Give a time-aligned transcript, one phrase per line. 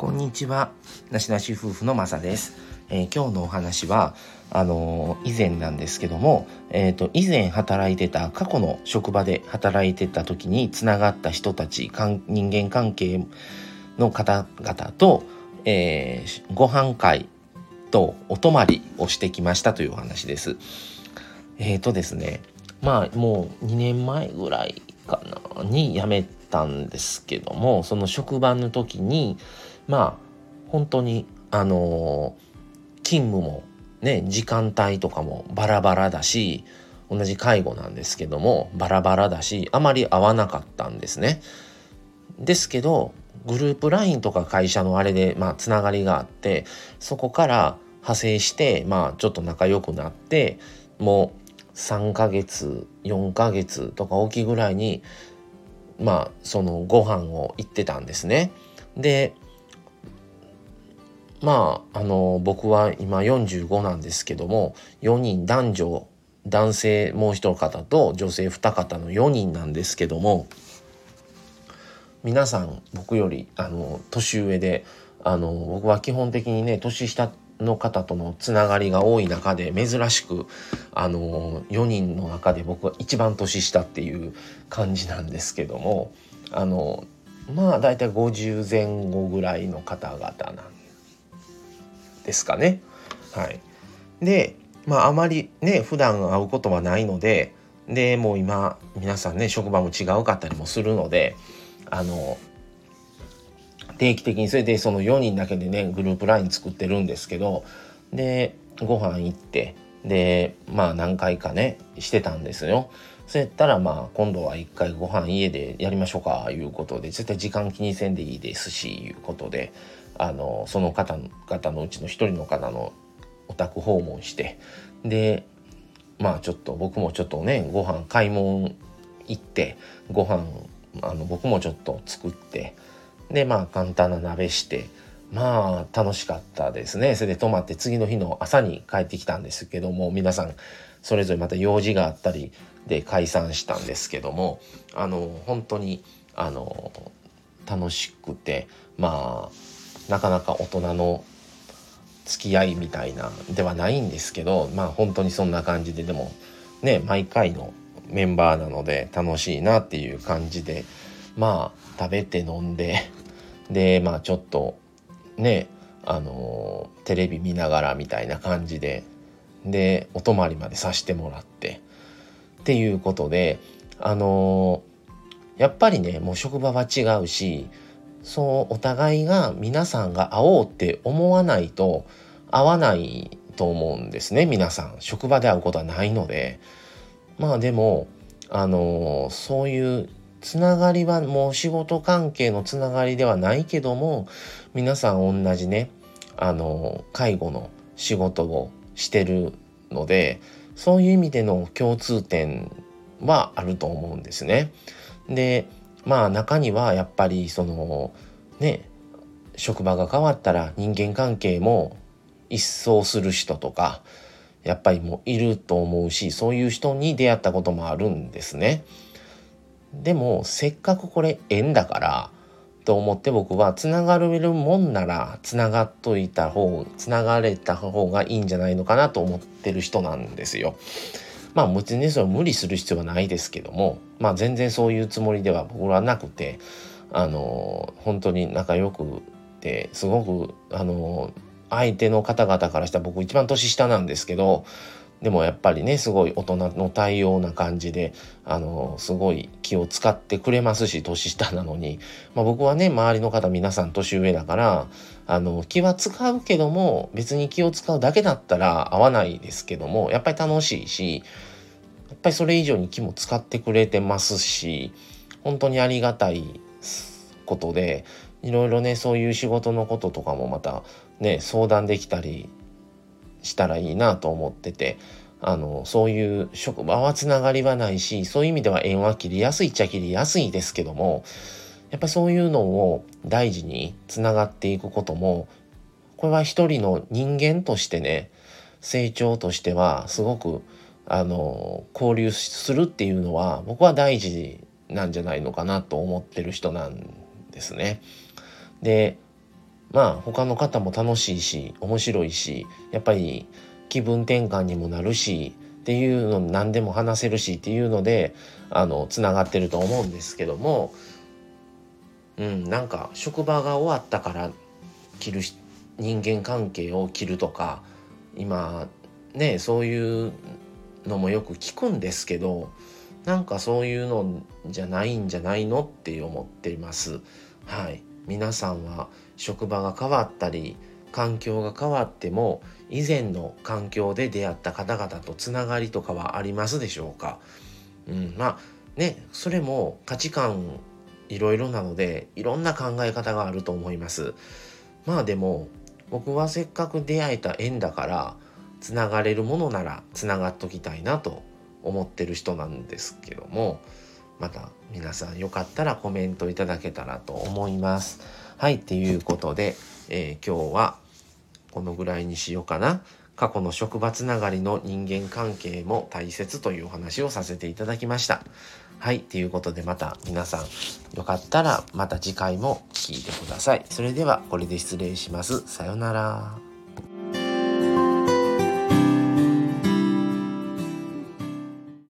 [0.00, 0.70] こんにちは。
[1.10, 2.56] なしなし夫婦のまさです。
[2.88, 4.14] えー、今日のお話は、
[4.50, 11.92] あのー、以前なんですけども、えっ、ー、と、以前働いてた、過去の職場で働いてた時につながった人たち、
[12.26, 13.26] 人間関係
[13.98, 15.22] の方々と、
[15.66, 17.28] えー、ご飯会
[17.90, 20.56] とお泊まりをしてきましたというお話です。
[21.58, 22.40] えっ、とですね、
[22.80, 25.20] まあ、もう2年前ぐらいか
[25.54, 29.36] な、に辞めたんですけども、その職場の時に、
[29.90, 30.16] まあ
[30.68, 32.36] 本当にあの
[33.02, 33.64] 勤務も
[34.00, 36.64] ね時間帯とかもバラバラだし
[37.10, 41.42] 同じ介護なんですけどもバラバラだしあまり合わなかったんですね。
[42.38, 43.12] ですけど
[43.46, 46.66] グループ LINE とか会社のあれでまあつながりがあって
[47.00, 50.60] そこから派生してまあちょっと仲良くなって
[51.00, 51.32] も
[51.74, 55.02] う3ヶ月4ヶ月とか大きいぐらいに
[55.98, 58.52] まあそのご飯を行ってたんですね。
[58.96, 59.34] で
[61.42, 66.06] まああの僕は今45なんですけども4人男女
[66.46, 70.46] 男性もう一方と女性二方の4人なんですけども
[72.22, 74.84] 皆さん僕よりあの年上で
[75.22, 77.30] あの僕は基本的にね年下
[77.60, 80.46] の方とのつながりが多い中で珍しく
[80.92, 84.34] あの4人の中で僕は一番年下っていう
[84.68, 86.12] 感じなんですけども
[86.52, 87.04] あの
[87.54, 90.79] まあ大体50前後ぐらいの方々なん
[92.30, 92.80] ですかね。
[93.32, 93.60] はい、
[94.22, 94.54] で
[94.86, 97.52] まああまりね普段会うことはないので
[97.88, 101.34] でもう今皆さんね職場も違うかったりもするので
[101.90, 102.38] あの
[103.98, 107.64] 定期的にそれでその4人だけでねグループ LINE 作ってるんですけど
[108.12, 112.90] でご飯行ってでまあ何回かねしてたんですよ。
[113.26, 119.72] そうやったらまあ今度は一回ご飯家でやりましょうかいうことで絶対時間気にせんでいいですしいうことで
[120.20, 122.92] あのその方々のうちの一人の方の
[123.48, 124.58] お宅訪問して
[125.02, 125.46] で
[126.18, 128.70] まあちょっと僕もちょっとねご飯買い物
[129.26, 129.78] 行って
[130.12, 130.44] ご飯
[131.00, 132.76] あの僕もちょっと作って
[133.30, 134.90] でまあ簡単な鍋して
[135.32, 137.14] まあ楽しかったですね。
[137.14, 140.54] それで泊まって次の日の朝に帰ってきたんですけども皆さん
[141.00, 142.52] それぞれまた用事があったり
[142.86, 144.60] で解散したんですけども
[144.94, 146.04] あの本当に
[146.34, 146.92] あの
[147.66, 149.79] 楽しくてまあ
[150.10, 151.24] なかなか大人の
[152.26, 156.32] 付き合いみたいなではないんですけどまあ本当にそんな感じででも
[156.82, 157.72] ね毎回の
[158.08, 160.84] メンバーなので楽しいなっていう感じで
[161.36, 163.10] まあ食べて飲んで
[163.70, 164.76] でまあちょっと
[165.36, 165.68] ね
[166.04, 169.04] あのテレビ見ながらみたいな感じで
[169.64, 171.80] でお泊まりまでさしてもらって
[172.60, 173.58] っていうことで
[173.98, 174.82] あの
[175.56, 177.68] やっぱりねもう職場は違うし
[178.22, 182.06] そうお互いが皆さんが会おうって思わないと
[182.50, 184.46] 会わないと思うんですね。
[184.46, 184.96] 皆さん。
[185.00, 186.60] 職場で会うことはないので。
[187.38, 188.06] まあでも
[188.50, 190.08] あのそういう
[190.40, 194.28] つながりはもう仕事関係のつながりではないけども
[194.74, 195.90] 皆さん同じね
[196.36, 199.52] あの介護の仕事をしてる
[199.90, 200.40] ので
[200.76, 202.70] そういう意味での共通点
[203.22, 204.70] はあると思うんですね。
[205.28, 205.66] で
[206.04, 208.12] まあ中にはやっぱりその
[208.58, 208.88] ね
[209.56, 211.96] 職場が変わったら人間関係も
[212.48, 214.02] 一掃する人とか
[214.62, 218.84] やっぱりもういると思うしそういう人に出会ったこともあるんですね。
[219.92, 222.30] でもせっかくこれ縁だから
[222.84, 230.76] と思って僕はつながれるもんならつながっといた方つながれた方がいいんじゃないのかなと思ってる人なんですよ。
[231.54, 236.58] まあ別にそれ無理する必要はないですけどもまあ全然そういうつもりでは僕はなくて
[237.12, 239.22] あの本当に仲良く
[239.60, 241.32] てすごくあの
[241.68, 244.64] 相手の方々からしたら僕一番年下なんですけど
[245.22, 248.14] でもやっぱりねすごい大人の対応な感じで
[248.44, 252.00] あのすごい気を使ってくれますし年下なのに、
[252.34, 254.86] まあ、僕はね周りの方皆さん年上だから
[255.26, 261.22] あの気は使うけども別に気を使うだけだったら合わないですけどもやっぱり楽しいし
[262.08, 264.92] やっぱりそれ以上に気も使ってくれてますし
[265.44, 266.60] 本当にありがたい
[267.44, 268.04] ことで
[268.42, 270.82] いろいろねそういう仕事のこととかもまた
[271.18, 272.48] ね相談できたり
[273.42, 274.98] したらいいなと思ってて
[275.40, 281.24] あのそういう職場はつながりはないしそういう意味では縁は切りやすいっちゃ切りやすいですけども
[281.90, 285.48] やっぱそういうのを大事につながっていくことも
[286.16, 288.30] これは一人の人間としてね
[288.80, 290.62] 成長としてはすごく
[291.06, 297.14] あの交流するっていうのは僕は大事なんじゃないのかなと思ってる人なん
[297.50, 298.00] ですね。
[298.82, 299.18] で
[299.90, 303.46] まあ他の方も楽しいし面白いしやっぱり
[303.88, 308.34] 気分転換にもなるしっていうの何でも話せるしっていうので
[308.70, 310.94] あのつながってると思うんですけども
[312.36, 314.50] うんなんか職場が終わったから
[315.18, 315.40] 切る
[315.98, 317.82] 人間関係を切るとか
[318.36, 318.86] 今
[319.34, 320.32] ねそういう
[321.06, 322.70] のもよく聞くんですけど
[323.24, 327.20] なんかそういうのじゃないんじゃないのって思っています。
[327.66, 329.08] はい皆さんは
[329.40, 330.76] 職場が変わったり
[331.12, 332.60] 環境が変わっても
[332.90, 337.38] 以前の環境で出会った方々とつながりとかはありますでしょうか、
[338.06, 338.58] うん、まあ
[338.96, 340.78] ねそれも価値観
[341.30, 344.34] いろいろなのでいろんな考え方があると思います
[345.06, 345.68] まあでも
[346.10, 348.36] 僕はせっかく出会えた縁だから
[348.80, 351.42] つながれるものならつながっときたいなと
[351.82, 353.80] 思ってる人なんですけども
[354.38, 358.20] また皆さんよかったらコメントいただけたらと思います。
[358.60, 359.74] はい、っていうことで、
[360.10, 360.98] えー、今日は
[361.70, 363.00] このぐらいにしようかな。
[363.34, 368.42] 過去の職場つながりの人間関係も大切というお話をさせていただきました。
[368.98, 370.66] はい、ということでまた皆さん
[371.16, 373.86] よかったらまた次回も聴いてください。
[373.88, 375.66] それではこれで失礼します。
[375.66, 376.69] さようなら。